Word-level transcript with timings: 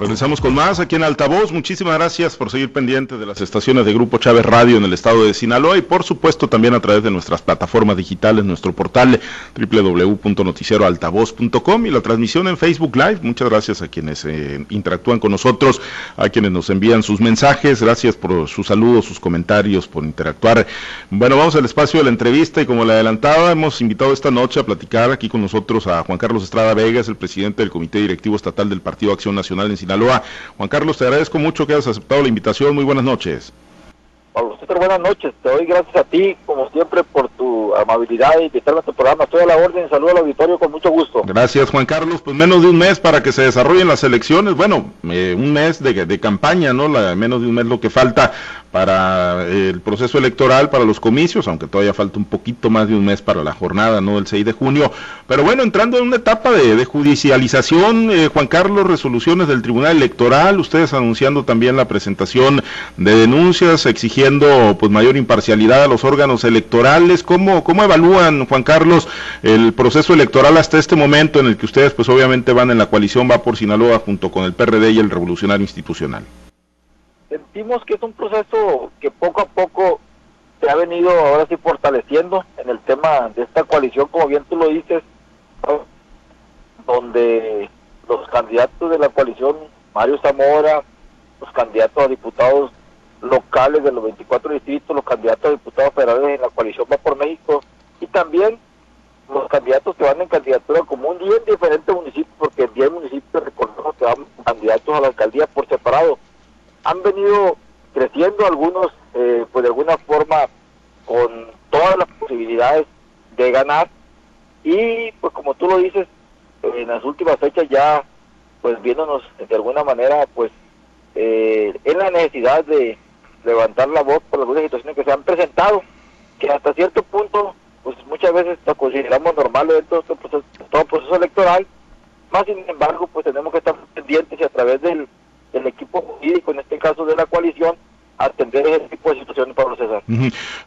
Regresamos 0.00 0.40
con 0.40 0.54
más 0.54 0.80
aquí 0.80 0.96
en 0.96 1.02
Altavoz. 1.02 1.52
Muchísimas 1.52 1.92
gracias 1.92 2.34
por 2.34 2.50
seguir 2.50 2.72
pendiente 2.72 3.18
de 3.18 3.26
las 3.26 3.42
estaciones 3.42 3.84
de 3.84 3.92
Grupo 3.92 4.16
Chávez 4.16 4.46
Radio 4.46 4.78
en 4.78 4.84
el 4.84 4.94
estado 4.94 5.26
de 5.26 5.34
Sinaloa 5.34 5.76
y 5.76 5.82
por 5.82 6.04
supuesto 6.04 6.48
también 6.48 6.72
a 6.72 6.80
través 6.80 7.02
de 7.02 7.10
nuestras 7.10 7.42
plataformas 7.42 7.98
digitales, 7.98 8.46
nuestro 8.46 8.72
portal 8.72 9.20
www.noticieroaltavoz.com 9.54 11.84
y 11.84 11.90
la 11.90 12.00
transmisión 12.00 12.48
en 12.48 12.56
Facebook 12.56 12.96
Live. 12.96 13.18
Muchas 13.20 13.50
gracias 13.50 13.82
a 13.82 13.88
quienes 13.88 14.24
eh, 14.24 14.64
interactúan 14.70 15.20
con 15.20 15.32
nosotros, 15.32 15.82
a 16.16 16.30
quienes 16.30 16.50
nos 16.50 16.70
envían 16.70 17.02
sus 17.02 17.20
mensajes. 17.20 17.82
Gracias 17.82 18.16
por 18.16 18.48
sus 18.48 18.68
saludos, 18.68 19.04
sus 19.04 19.20
comentarios, 19.20 19.86
por 19.86 20.02
interactuar. 20.02 20.66
Bueno, 21.10 21.36
vamos 21.36 21.56
al 21.56 21.66
espacio 21.66 22.00
de 22.00 22.04
la 22.04 22.10
entrevista 22.10 22.62
y 22.62 22.64
como 22.64 22.86
le 22.86 22.94
adelantaba, 22.94 23.52
hemos 23.52 23.82
invitado 23.82 24.14
esta 24.14 24.30
noche 24.30 24.60
a 24.60 24.62
platicar 24.64 25.10
aquí 25.10 25.28
con 25.28 25.42
nosotros 25.42 25.86
a 25.86 26.02
Juan 26.04 26.16
Carlos 26.16 26.42
Estrada 26.42 26.72
Vegas, 26.72 27.06
el 27.08 27.16
presidente 27.16 27.60
del 27.60 27.70
Comité 27.70 27.98
Directivo 27.98 28.34
Estatal 28.34 28.70
del 28.70 28.80
Partido 28.80 29.12
Acción 29.12 29.34
Nacional 29.34 29.70
en 29.70 29.76
Sinaloa 29.76 29.89
Sinaloa. 29.90 30.22
Juan 30.56 30.68
Carlos, 30.68 30.96
te 30.96 31.04
agradezco 31.04 31.38
mucho 31.38 31.66
que 31.66 31.72
hayas 31.72 31.88
aceptado 31.88 32.22
la 32.22 32.28
invitación. 32.28 32.74
Muy 32.74 32.84
buenas 32.84 33.04
noches. 33.04 33.52
Pablo 34.32 34.56
buenas 34.80 35.00
noches. 35.00 35.34
Te 35.42 35.50
doy 35.50 35.66
gracias 35.66 35.96
a 35.96 36.04
ti, 36.04 36.36
como 36.46 36.70
siempre, 36.70 37.04
por 37.04 37.28
tu 37.30 37.74
amabilidad 37.74 38.30
y 38.40 38.44
invitarme 38.44 38.80
a 38.80 38.82
tu 38.82 38.94
programa. 38.94 39.24
Estoy 39.24 39.42
a 39.42 39.46
la 39.46 39.56
orden. 39.56 39.88
Saludo 39.90 40.10
al 40.12 40.18
auditorio 40.18 40.58
con 40.58 40.70
mucho 40.70 40.90
gusto. 40.90 41.22
Gracias, 41.26 41.70
Juan 41.70 41.86
Carlos. 41.86 42.22
Pues 42.22 42.36
menos 42.36 42.62
de 42.62 42.68
un 42.68 42.78
mes 42.78 42.98
para 42.98 43.22
que 43.22 43.32
se 43.32 43.42
desarrollen 43.42 43.88
las 43.88 44.02
elecciones. 44.04 44.54
Bueno, 44.54 44.90
eh, 45.10 45.34
un 45.36 45.52
mes 45.52 45.82
de, 45.82 46.06
de 46.06 46.20
campaña, 46.20 46.72
¿no? 46.72 46.88
La, 46.88 47.14
menos 47.14 47.42
de 47.42 47.48
un 47.48 47.54
mes 47.54 47.66
lo 47.66 47.78
que 47.78 47.90
falta 47.90 48.32
para 48.70 49.46
el 49.48 49.80
proceso 49.80 50.18
electoral, 50.18 50.70
para 50.70 50.84
los 50.84 51.00
comicios, 51.00 51.48
aunque 51.48 51.66
todavía 51.66 51.92
falta 51.92 52.18
un 52.18 52.24
poquito 52.24 52.70
más 52.70 52.88
de 52.88 52.94
un 52.94 53.04
mes 53.04 53.20
para 53.20 53.42
la 53.42 53.52
jornada, 53.52 54.00
¿no? 54.00 54.14
Del 54.14 54.26
6 54.26 54.44
de 54.44 54.52
junio. 54.52 54.92
Pero 55.26 55.42
bueno, 55.42 55.62
entrando 55.62 55.98
en 55.98 56.04
una 56.04 56.16
etapa 56.16 56.52
de, 56.52 56.84
judicialización, 56.84 58.10
eh, 58.10 58.28
Juan 58.32 58.46
Carlos, 58.46 58.86
resoluciones 58.86 59.48
del 59.48 59.62
Tribunal 59.62 59.96
Electoral, 59.96 60.60
ustedes 60.60 60.94
anunciando 60.94 61.44
también 61.44 61.76
la 61.76 61.88
presentación 61.88 62.62
de 62.96 63.14
denuncias, 63.16 63.86
exigiendo 63.86 64.76
pues 64.78 64.90
mayor 64.92 65.16
imparcialidad 65.16 65.84
a 65.84 65.88
los 65.88 66.04
órganos 66.04 66.44
electorales. 66.44 67.22
¿Cómo, 67.22 67.64
cómo 67.64 67.82
evalúan, 67.82 68.46
Juan 68.46 68.62
Carlos, 68.62 69.08
el 69.42 69.72
proceso 69.72 70.14
electoral 70.14 70.56
hasta 70.56 70.78
este 70.78 70.94
momento 70.94 71.40
en 71.40 71.46
el 71.46 71.56
que 71.56 71.66
ustedes 71.66 71.92
pues 71.92 72.08
obviamente 72.08 72.52
van 72.52 72.70
en 72.70 72.78
la 72.78 72.86
coalición, 72.86 73.28
va 73.30 73.42
por 73.42 73.56
Sinaloa 73.56 73.98
junto 73.98 74.30
con 74.30 74.44
el 74.44 74.52
PRD 74.52 74.92
y 74.92 74.98
el 75.00 75.10
Revolucionario 75.10 75.64
Institucional? 75.64 76.24
Sentimos 77.52 77.84
que 77.84 77.94
es 77.94 78.02
un 78.02 78.12
proceso 78.12 78.92
que 79.00 79.10
poco 79.10 79.40
a 79.40 79.44
poco 79.44 80.00
se 80.60 80.70
ha 80.70 80.76
venido 80.76 81.10
ahora 81.10 81.46
sí 81.48 81.56
fortaleciendo 81.56 82.44
en 82.58 82.70
el 82.70 82.78
tema 82.80 83.28
de 83.34 83.42
esta 83.42 83.64
coalición, 83.64 84.06
como 84.08 84.28
bien 84.28 84.44
tú 84.48 84.56
lo 84.56 84.68
dices, 84.68 85.02
donde 86.86 87.68
los 88.08 88.28
candidatos 88.28 88.90
de 88.90 88.98
la 88.98 89.08
coalición, 89.08 89.56
Mario 89.94 90.20
Zamora, 90.22 90.82
los 91.40 91.50
candidatos 91.52 92.04
a 92.04 92.08
diputados 92.08 92.70
locales 93.20 93.82
de 93.82 93.92
los 93.92 94.04
24 94.04 94.52
distritos, 94.52 94.94
los 94.94 95.04
candidatos 95.04 95.46
a 95.46 95.50
diputados 95.52 95.92
federales 95.92 96.36
en 96.36 96.40
la 96.42 96.50
coalición 96.50 96.86
Va 96.90 96.98
por 96.98 97.16
México 97.16 97.60
y 98.00 98.06
también 98.06 98.58
los 99.32 99.48
candidatos 99.48 99.96
que 99.96 100.04
van 100.04 100.20
en 100.20 100.28
candidatura 100.28 100.82
común 100.82 101.16
y 101.20 101.32
en 101.32 101.44
diferentes 101.46 101.94
municipios, 101.94 102.34
porque 102.38 102.62
en 102.64 102.74
10 102.74 102.90
municipios 102.92 103.44
recordemos 103.44 103.94
que 103.96 104.04
van 104.04 104.26
candidatos 104.44 104.94
a 104.94 105.00
la 105.00 105.08
alcaldía 105.08 105.46
por 105.48 105.66
separado 105.66 106.18
han 106.84 107.02
venido 107.02 107.56
creciendo 107.94 108.46
algunos, 108.46 108.92
eh, 109.14 109.44
pues 109.52 109.62
de 109.62 109.68
alguna 109.68 109.96
forma, 109.98 110.48
con 111.04 111.46
todas 111.70 111.96
las 111.96 112.08
posibilidades 112.18 112.86
de 113.36 113.50
ganar. 113.50 113.88
Y 114.62 115.12
pues 115.20 115.32
como 115.32 115.54
tú 115.54 115.66
lo 115.66 115.78
dices, 115.78 116.06
en 116.62 116.88
las 116.88 117.04
últimas 117.04 117.36
fechas 117.36 117.68
ya, 117.68 118.04
pues 118.60 118.80
viéndonos 118.82 119.22
de 119.38 119.54
alguna 119.54 119.82
manera, 119.82 120.26
pues 120.34 120.52
eh, 121.14 121.78
en 121.84 121.98
la 121.98 122.10
necesidad 122.10 122.64
de 122.64 122.98
levantar 123.44 123.88
la 123.88 124.02
voz 124.02 124.20
por 124.30 124.40
algunas 124.40 124.62
situaciones 124.64 124.96
que 124.96 125.04
se 125.04 125.12
han 125.12 125.22
presentado, 125.22 125.82
que 126.38 126.50
hasta 126.50 126.74
cierto 126.74 127.02
punto, 127.02 127.54
pues 127.82 127.96
muchas 128.06 128.32
veces 128.32 128.58
lo 128.66 128.74
consideramos 128.74 129.34
normal 129.34 129.68
dentro 129.68 130.02
de 130.02 130.16
todo, 130.16 130.42
todo 130.70 130.84
proceso 130.84 131.16
electoral, 131.16 131.66
más 132.30 132.44
sin 132.44 132.58
embargo, 132.68 133.08
pues 133.08 133.24
tenemos 133.24 133.50
que 133.50 133.58
estar 133.58 133.74
pendientes 133.94 134.38
y 134.38 134.44
a 134.44 134.48
través 134.48 134.80
del 134.82 135.08
el 135.52 135.66
equipo 135.66 136.00
jurídico, 136.00 136.52
en 136.52 136.60
este 136.60 136.78
caso 136.78 137.04
de 137.04 137.16
la 137.16 137.26
coalición, 137.26 137.76
atender 138.20 138.66
ese 138.66 138.88
tipo 138.90 139.10
de 139.10 139.20
situaciones, 139.20 139.56
Pablo 139.56 139.76
César. 139.76 140.02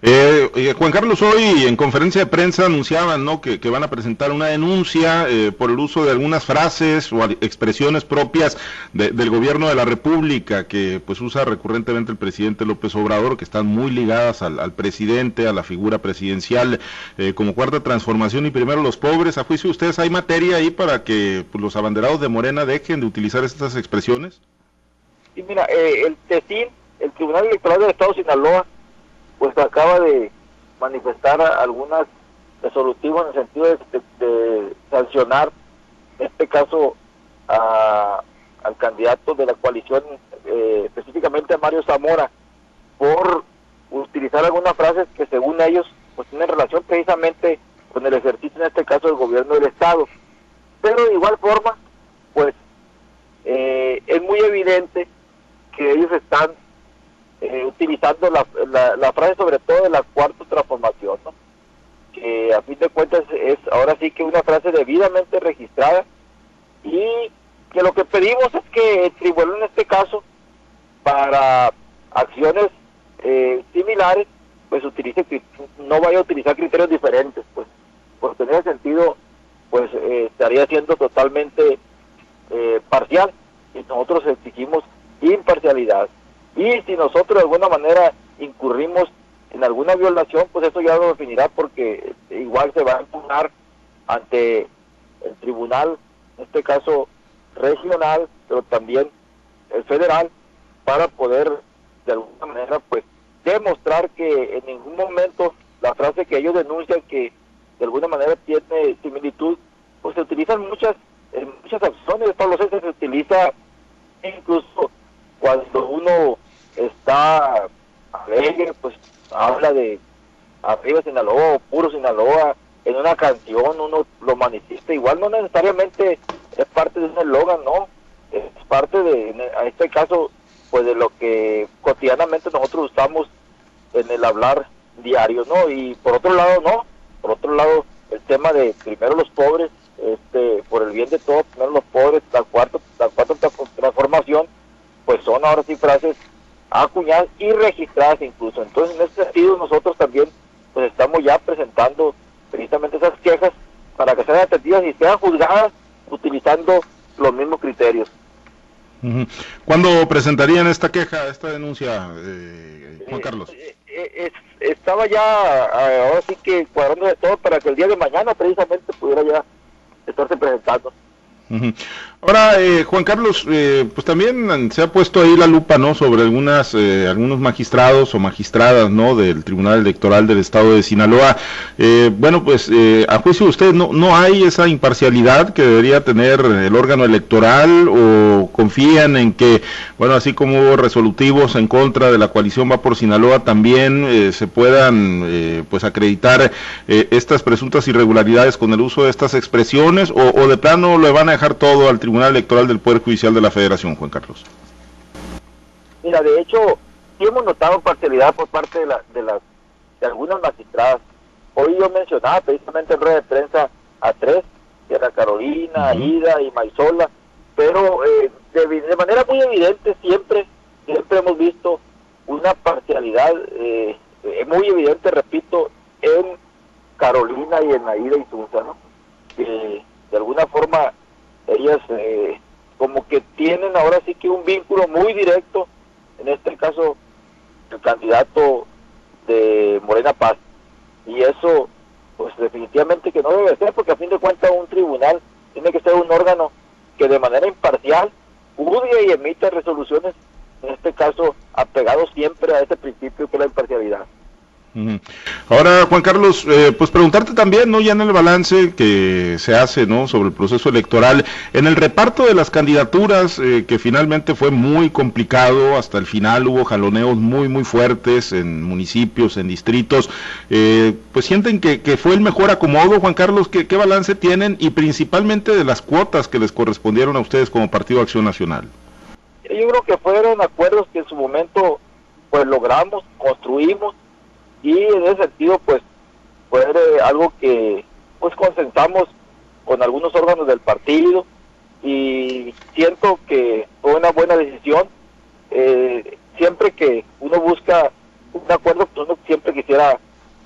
Eh, 0.01 0.49
eh, 0.55 0.73
Juan 0.75 0.91
Carlos, 0.91 1.21
hoy 1.21 1.65
en 1.67 1.75
conferencia 1.75 2.21
de 2.21 2.25
prensa 2.25 2.65
anunciaban 2.65 3.23
¿no? 3.23 3.41
que, 3.41 3.57
van 3.69 3.83
a 3.83 3.91
presentar 3.91 4.31
una 4.31 4.47
denuncia 4.47 5.27
eh, 5.29 5.51
por 5.51 5.69
el 5.69 5.77
uso 5.77 6.03
de 6.03 6.11
algunas 6.11 6.45
frases 6.45 7.13
o 7.13 7.23
expresiones 7.23 8.05
propias 8.05 8.57
del 8.91 9.29
gobierno 9.29 9.69
de 9.69 9.75
la 9.75 9.85
República 9.85 10.67
que 10.67 10.99
pues 11.05 11.21
usa 11.21 11.45
recurrentemente 11.45 12.11
el 12.11 12.17
presidente 12.17 12.65
López 12.65 12.95
Obrador, 12.95 13.37
que 13.37 13.43
están 13.43 13.67
muy 13.67 13.91
ligadas 13.91 14.41
al, 14.41 14.73
presidente, 14.73 15.47
a 15.47 15.53
la 15.53 15.63
figura 15.63 15.99
presidencial, 15.99 16.79
como 17.35 17.53
cuarta 17.53 17.81
transformación 17.81 18.47
y 18.47 18.51
primero 18.51 18.81
los 18.81 18.97
pobres. 18.97 19.37
¿A 19.37 19.43
juicio 19.43 19.67
de 19.67 19.71
ustedes 19.71 19.99
hay 19.99 20.09
materia 20.09 20.57
ahí 20.57 20.71
para 20.71 21.03
que 21.03 21.45
pues, 21.51 21.61
los 21.61 21.75
abanderados 21.75 22.19
de 22.19 22.29
Morena 22.29 22.65
dejen 22.65 22.99
de 22.99 23.05
utilizar 23.05 23.43
estas 23.43 23.75
expresiones? 23.75 24.41
Y 25.35 25.43
mira, 25.43 25.65
eh, 25.65 26.03
el 26.05 26.15
TESIN, 26.27 26.67
el 26.99 27.11
Tribunal 27.11 27.45
Electoral 27.45 27.79
del 27.79 27.89
Estado 27.89 28.13
de 28.13 28.21
Sinaloa, 28.21 28.65
pues 29.39 29.57
acaba 29.57 29.99
de 29.99 30.31
manifestar 30.79 31.41
algunas 31.41 32.07
resolutivas 32.61 33.23
en 33.23 33.27
el 33.27 33.33
sentido 33.33 33.65
de, 34.19 34.73
sancionar, 34.89 35.51
este 36.19 36.47
caso, 36.47 36.95
al 37.47 38.77
candidato 38.77 39.33
de 39.33 39.45
la 39.45 39.53
coalición, 39.53 40.03
eh, 40.45 40.83
específicamente 40.85 41.53
a 41.53 41.57
Mario 41.57 41.83
Zamora, 41.83 42.29
por 42.97 43.43
utilizar 43.91 44.45
algunas 44.45 44.73
frases 44.75 45.07
que 45.15 45.25
según 45.25 45.59
ellos 45.61 45.85
pues 46.15 46.27
tienen 46.29 46.47
relación 46.47 46.83
precisamente 46.83 47.59
con 47.91 48.05
el 48.05 48.13
ejercicio, 48.13 48.59
en 48.59 48.67
este 48.67 48.85
caso, 48.85 49.07
del 49.07 49.17
gobierno 49.17 49.55
del 49.55 49.65
Estado. 49.65 50.07
Pero 50.81 51.05
de 51.05 51.13
igual 51.13 51.37
forma, 51.37 51.77
pues 52.33 52.53
eh, 53.45 54.01
es 54.07 54.21
muy 54.21 54.39
evidente 54.39 55.07
que 55.75 55.91
ellos 55.91 56.11
están 56.11 56.51
eh, 57.41 57.65
utilizando 57.65 58.29
la, 58.29 58.95
la, 58.95 59.11
frase 59.11 59.35
sobre 59.35 59.59
todo 59.59 59.83
de 59.83 59.89
la 59.89 60.01
cuarta 60.01 60.45
transformación, 60.45 61.17
que 62.13 62.53
a 62.53 62.61
fin 62.61 62.77
de 62.79 62.89
cuentas 62.89 63.23
es 63.33 63.57
ahora 63.71 63.97
sí 63.99 64.11
que 64.11 64.23
una 64.23 64.41
frase 64.43 64.71
debidamente 64.71 65.39
registrada 65.39 66.05
y 66.83 67.31
que 67.71 67.81
lo 67.81 67.91
que 67.93 68.05
pedimos 68.05 68.53
es 68.53 68.63
que 68.71 69.07
el 69.07 69.11
tribunal 69.15 69.57
en 69.57 69.63
este 69.63 69.85
caso 69.85 70.23
para 71.03 71.73
acciones 72.11 72.67
eh, 73.23 73.63
similares 73.73 74.27
pues 74.69 74.85
utilice 74.85 75.25
no 75.79 75.99
vaya 75.99 76.19
a 76.19 76.21
utilizar 76.21 76.55
criterios 76.55 76.89
diferentes 76.89 77.43
pues 77.55 77.67
porque 78.19 78.43
en 78.43 78.49
ese 78.51 78.63
sentido 78.63 79.17
pues 79.69 79.89
eh, 79.93 80.29
estaría 80.31 80.65
siendo 80.67 80.95
totalmente 80.95 81.77
parcial. 82.89 83.33
Y 83.73 83.79
nosotros 83.89 84.23
exigimos 84.27 84.83
imparcialidad. 85.31 86.09
Y 86.55 86.81
si 86.81 86.95
nosotros 86.95 87.35
de 87.35 87.41
alguna 87.41 87.69
manera 87.69 88.13
incurrimos 88.39 89.05
en 89.51 89.63
alguna 89.63 89.95
violación, 89.95 90.47
pues 90.51 90.67
eso 90.67 90.81
ya 90.81 90.97
lo 90.97 91.07
definirá 91.07 91.47
porque 91.49 92.13
igual 92.29 92.71
se 92.73 92.83
va 92.83 92.97
a 92.97 93.01
impugnar 93.01 93.51
ante 94.07 94.67
el 95.23 95.35
tribunal, 95.41 95.97
en 96.37 96.43
este 96.43 96.63
caso 96.63 97.07
regional, 97.55 98.27
pero 98.47 98.63
también 98.63 99.09
el 99.73 99.83
federal, 99.83 100.29
para 100.83 101.07
poder 101.07 101.51
de 102.05 102.11
alguna 102.11 102.45
manera 102.45 102.79
pues 102.79 103.03
demostrar 103.45 104.09
que 104.11 104.57
en 104.57 104.65
ningún 104.65 104.95
momento 104.95 105.53
la 105.81 105.93
frase 105.95 106.25
que 106.25 106.37
ellos 106.37 106.53
denuncian 106.53 107.01
que 107.03 107.31
de 107.79 107.85
alguna 107.85 108.07
manera 108.07 108.35
tiene 108.35 108.97
similitud, 109.01 109.57
pues 110.01 110.15
se 110.15 110.21
utilizan 110.21 110.67
muchas 110.67 110.95
en 111.33 111.51
muchas 111.63 111.81
acciones, 111.81 112.33
Pablo 112.33 112.57
César 112.57 112.81
se 112.81 112.89
utiliza 112.89 113.53
incluso 114.23 114.91
cuando 115.43 115.85
uno 115.89 116.37
está 116.77 117.67
alegre, 118.13 118.71
pues 118.79 118.95
habla 119.29 119.73
de 119.73 119.99
arriba 120.61 121.01
Sinaloa 121.01 121.59
puro 121.69 121.91
Sinaloa, 121.91 122.55
en 122.85 122.95
una 122.95 123.13
canción 123.17 123.77
uno 123.77 124.05
lo 124.21 124.35
manifiesta, 124.37 124.93
igual 124.93 125.19
no 125.19 125.27
necesariamente 125.27 126.17
es 126.55 126.65
parte 126.67 127.01
de 127.01 127.07
un 127.07 127.17
eslogan, 127.17 127.61
no, 127.65 127.89
es 128.31 128.43
parte 128.69 129.03
de, 129.03 129.31
en 129.31 129.41
este 129.67 129.89
caso, 129.89 130.31
pues 130.71 130.85
de 130.85 130.95
lo 130.95 131.09
que 131.19 131.67
cotidianamente 131.81 132.49
nosotros 132.49 132.89
usamos 132.91 133.27
en 133.93 134.09
el 134.11 134.23
hablar 134.23 134.67
diario, 135.03 135.43
¿no? 135.43 135.69
Y 135.69 135.93
por 135.95 136.13
otro 136.13 136.33
lado, 136.33 136.61
no, 136.61 136.85
por 137.21 137.31
otro 137.31 137.53
lado, 137.53 137.85
el 138.11 138.21
tema 138.21 138.53
de 138.53 138.73
primero 138.81 139.17
los 139.17 139.29
pobres, 139.31 139.71
este, 139.97 140.63
por 140.69 140.83
el 140.83 140.91
bien 140.91 141.09
de 141.09 141.19
todos, 141.19 141.43
primero 141.47 141.71
los 141.73 141.83
pobres, 141.83 142.23
la 142.31 142.43
cuarta, 142.43 142.77
la 142.97 143.09
cuarta 143.09 143.35
transformación, 143.75 144.47
pues 145.05 145.23
son 145.23 145.43
ahora 145.45 145.63
sí 145.63 145.75
frases 145.75 146.15
acuñadas 146.69 147.27
y 147.39 147.51
registradas 147.51 148.21
incluso. 148.21 148.63
Entonces, 148.63 148.95
en 148.95 149.03
ese 149.03 149.23
sentido, 149.23 149.57
nosotros 149.57 149.95
también 149.97 150.27
pues 150.73 150.91
estamos 150.91 151.23
ya 151.23 151.37
presentando 151.37 152.15
precisamente 152.51 152.97
esas 152.97 153.17
quejas 153.19 153.51
para 153.95 154.15
que 154.15 154.23
sean 154.23 154.39
atendidas 154.39 154.83
y 154.83 154.93
sean 154.93 155.17
juzgadas 155.17 155.71
utilizando 156.09 156.81
los 157.17 157.33
mismos 157.33 157.59
criterios. 157.59 158.09
¿Cuándo 159.65 160.07
presentarían 160.07 160.65
esta 160.67 160.89
queja, 160.89 161.27
esta 161.27 161.51
denuncia, 161.51 162.09
eh, 162.15 163.05
Juan 163.09 163.19
Carlos? 163.19 163.51
Eh, 163.51 163.75
eh, 163.87 164.31
estaba 164.61 165.07
ya, 165.07 165.65
ahora 165.65 166.21
sí 166.27 166.37
que 166.41 166.65
cuadrando 166.67 167.07
de 167.07 167.15
todo 167.17 167.35
para 167.37 167.59
que 167.59 167.69
el 167.69 167.75
día 167.75 167.87
de 167.87 167.97
mañana 167.97 168.33
precisamente 168.33 168.93
pudiera 168.93 169.21
ya 169.23 169.43
estarse 170.07 170.37
presentando. 170.37 170.93
Ahora, 172.25 172.61
eh, 172.61 172.85
Juan 172.85 173.03
Carlos, 173.03 173.45
eh, 173.51 173.85
pues 173.93 174.05
también 174.05 174.71
se 174.71 174.81
ha 174.81 174.87
puesto 174.87 175.21
ahí 175.21 175.35
la 175.35 175.45
lupa, 175.45 175.77
¿no? 175.77 175.93
Sobre 175.93 176.21
algunas, 176.21 176.73
eh, 176.73 177.05
algunos 177.09 177.37
magistrados 177.41 178.15
o 178.15 178.19
magistradas, 178.19 178.89
¿no? 178.89 179.17
Del 179.17 179.43
Tribunal 179.43 179.79
Electoral 179.79 180.25
del 180.25 180.37
Estado 180.37 180.73
de 180.73 180.83
Sinaloa. 180.83 181.35
bueno, 182.17 182.45
pues 182.45 182.71
a 183.09 183.17
juicio 183.17 183.45
de 183.45 183.49
usted, 183.49 183.73
¿no, 183.73 183.89
¿no 183.91 184.15
hay 184.15 184.43
esa 184.43 184.69
imparcialidad 184.69 185.53
que 185.53 185.63
debería 185.63 186.05
tener 186.05 186.39
el 186.39 186.75
órgano 186.75 187.03
electoral 187.03 187.89
o 187.89 188.49
confían 188.53 189.17
en 189.17 189.33
que, 189.33 189.61
bueno, 189.97 190.13
así 190.13 190.33
como 190.33 190.61
hubo 190.61 190.77
resolutivos 190.77 191.55
en 191.55 191.67
contra 191.67 192.11
de 192.11 192.17
la 192.17 192.29
coalición 192.29 192.71
Va 192.71 192.81
por 192.81 192.95
Sinaloa, 192.95 193.43
también 193.43 194.31
se 194.31 194.47
puedan, 194.47 195.65
pues, 195.69 195.83
acreditar 195.83 196.51
estas 196.87 197.43
presuntas 197.43 197.87
irregularidades 197.87 198.57
con 198.57 198.71
el 198.71 198.79
uso 198.79 199.03
de 199.03 199.09
estas 199.09 199.33
expresiones 199.33 200.09
o, 200.09 200.33
o 200.35 200.47
de 200.47 200.57
plano 200.57 200.97
le 200.97 201.11
van 201.11 201.27
a 201.27 201.33
dejar 201.33 201.42
todo 201.51 201.89
al 201.89 201.99
Tribunal 201.99 202.31
Electoral 202.31 202.67
del 202.67 202.79
Poder 202.79 203.01
Judicial 203.01 203.33
de 203.33 203.41
la 203.41 203.51
Federación, 203.51 203.95
Juan 203.95 204.09
Carlos? 204.09 204.45
Mira, 206.03 206.21
de 206.21 206.41
hecho, 206.41 206.77
sí 207.17 207.25
hemos 207.25 207.43
notado 207.43 207.79
parcialidad 207.81 208.33
por 208.33 208.47
parte 208.47 208.79
de, 208.79 208.85
la, 208.85 209.01
de, 209.13 209.21
las, 209.21 209.41
de 209.99 210.07
algunas 210.07 210.41
magistradas. 210.41 210.99
Hoy 211.55 211.75
yo 211.79 211.89
mencionaba 211.89 212.41
precisamente 212.41 212.93
en 212.93 213.01
rueda 213.01 213.15
de 213.15 213.21
prensa 213.23 213.69
a 214.01 214.13
tres, 214.13 214.43
que 214.87 214.95
era 214.95 215.11
Carolina, 215.11 215.93
Ida 215.93 216.41
y 216.41 216.51
Maisola, 216.51 217.09
pero 217.55 218.03
eh, 218.05 218.31
de, 218.53 218.95
manera 218.95 219.25
muy 219.27 219.41
evidente 219.41 219.95
siempre, 220.01 220.47
siempre 220.85 221.19
hemos 221.19 221.37
visto 221.37 221.79
una 222.27 222.53
parcialidad 222.53 223.33
eh, 223.51 223.97
muy 224.47 224.67
evidente, 224.67 225.11
repito, 225.11 225.69
en 226.01 226.37
Carolina 226.97 227.57
y 227.63 227.71
en 227.71 227.87
Aida 227.87 228.17
y 228.17 228.25
Sunza, 228.29 228.61
¿no? 228.63 228.77
Que 229.35 229.83
de 230.11 230.17
alguna 230.17 230.45
forma 230.47 230.93
ellas 231.47 231.79
eh, 231.89 232.39
como 232.77 233.07
que 233.07 233.21
tienen 233.35 233.75
ahora 233.75 233.99
sí 234.05 234.15
que 234.15 234.29
un 234.29 234.43
vínculo 234.43 234.87
muy 234.87 235.13
directo, 235.13 235.67
en 236.19 236.27
este 236.27 236.55
caso 236.57 236.95
el 237.71 237.79
candidato 237.81 238.67
de 239.27 239.81
Morena 239.83 240.13
Paz. 240.13 240.35
Y 241.05 241.21
eso, 241.21 241.69
pues 242.17 242.35
definitivamente 242.37 243.11
que 243.11 243.21
no 243.21 243.31
debe 243.31 243.55
ser, 243.57 243.73
porque 243.73 243.91
a 243.91 243.97
fin 243.97 244.09
de 244.09 244.19
cuentas 244.19 244.51
un 244.51 244.67
tribunal 244.67 245.21
tiene 245.53 245.71
que 245.71 245.79
ser 245.81 245.93
un 245.93 246.11
órgano 246.11 246.51
que 246.97 247.07
de 247.07 247.19
manera 247.19 247.47
imparcial 247.47 248.11
juzgue 248.55 249.07
y 249.07 249.11
emite 249.11 249.49
resoluciones, 249.49 250.13
en 250.61 250.73
este 250.73 250.93
caso 250.93 251.35
apegado 251.53 252.05
siempre 252.13 252.53
a 252.53 252.61
ese 252.61 252.77
principio 252.77 253.27
que 253.27 253.37
es 253.37 253.39
la 253.39 253.47
imparcialidad. 253.47 254.05
Ahora, 255.49 255.85
Juan 255.87 256.01
Carlos, 256.01 256.47
eh, 256.49 256.71
pues 256.75 256.89
preguntarte 256.89 257.33
también, 257.33 257.69
¿no? 257.69 257.79
Ya 257.79 257.91
en 257.91 258.01
el 258.01 258.11
balance 258.11 258.73
que 258.75 259.35
se 259.37 259.55
hace, 259.55 259.85
¿no? 259.85 260.07
Sobre 260.07 260.29
el 260.29 260.33
proceso 260.33 260.69
electoral, 260.69 261.25
en 261.53 261.67
el 261.67 261.75
reparto 261.75 262.25
de 262.25 262.33
las 262.33 262.49
candidaturas, 262.49 263.37
eh, 263.37 263.65
que 263.67 263.77
finalmente 263.77 264.33
fue 264.33 264.49
muy 264.49 264.89
complicado, 264.89 265.77
hasta 265.77 265.99
el 265.99 266.07
final 266.07 266.47
hubo 266.47 266.65
jaloneos 266.65 267.17
muy, 267.17 267.49
muy 267.49 267.63
fuertes 267.63 268.33
en 268.33 268.63
municipios, 268.63 269.37
en 269.37 269.47
distritos, 269.47 270.09
eh, 270.49 270.93
pues 271.11 271.25
sienten 271.25 271.59
que, 271.59 271.97
fue 271.97 272.13
el 272.13 272.21
mejor 272.21 272.49
acomodo, 272.49 272.99
Juan 272.99 273.13
Carlos, 273.13 273.47
¿qué, 273.47 273.67
¿qué 273.67 273.77
balance 273.77 274.15
tienen? 274.15 274.57
Y 274.59 274.71
principalmente 274.71 275.55
de 275.55 275.63
las 275.63 275.83
cuotas 275.83 276.27
que 276.27 276.39
les 276.39 276.51
correspondieron 276.51 277.15
a 277.15 277.19
ustedes 277.19 277.51
como 277.51 277.69
Partido 277.69 278.01
Acción 278.01 278.25
Nacional. 278.25 278.67
Yo 279.43 279.67
creo 279.67 279.81
que 279.83 279.97
fueron 279.97 280.41
acuerdos 280.41 280.87
que 280.91 280.99
en 280.99 281.05
su 281.05 281.15
momento, 281.15 281.79
pues 282.31 282.45
logramos, 282.47 283.03
construimos, 283.19 283.93
y 284.63 284.81
en 284.81 285.03
ese 285.03 285.23
sentido 285.23 285.59
pues 285.59 285.81
fue 286.49 286.65
algo 287.03 287.33
que 287.39 287.83
pues 288.19 288.33
consensamos 288.35 289.03
con 289.65 289.83
algunos 289.83 290.15
órganos 290.15 290.47
del 290.47 290.59
partido 290.59 291.25
y 291.83 292.55
siento 292.73 293.19
que 293.27 293.67
fue 293.81 293.95
una 293.95 294.11
buena 294.11 294.37
decisión. 294.37 294.87
Eh, 295.51 296.17
siempre 296.37 296.71
que 296.71 297.03
uno 297.19 297.39
busca 297.41 297.91
un 298.31 298.49
acuerdo 298.49 298.87
pues 298.87 299.07
uno 299.07 299.17
siempre 299.27 299.53
quisiera 299.53 299.99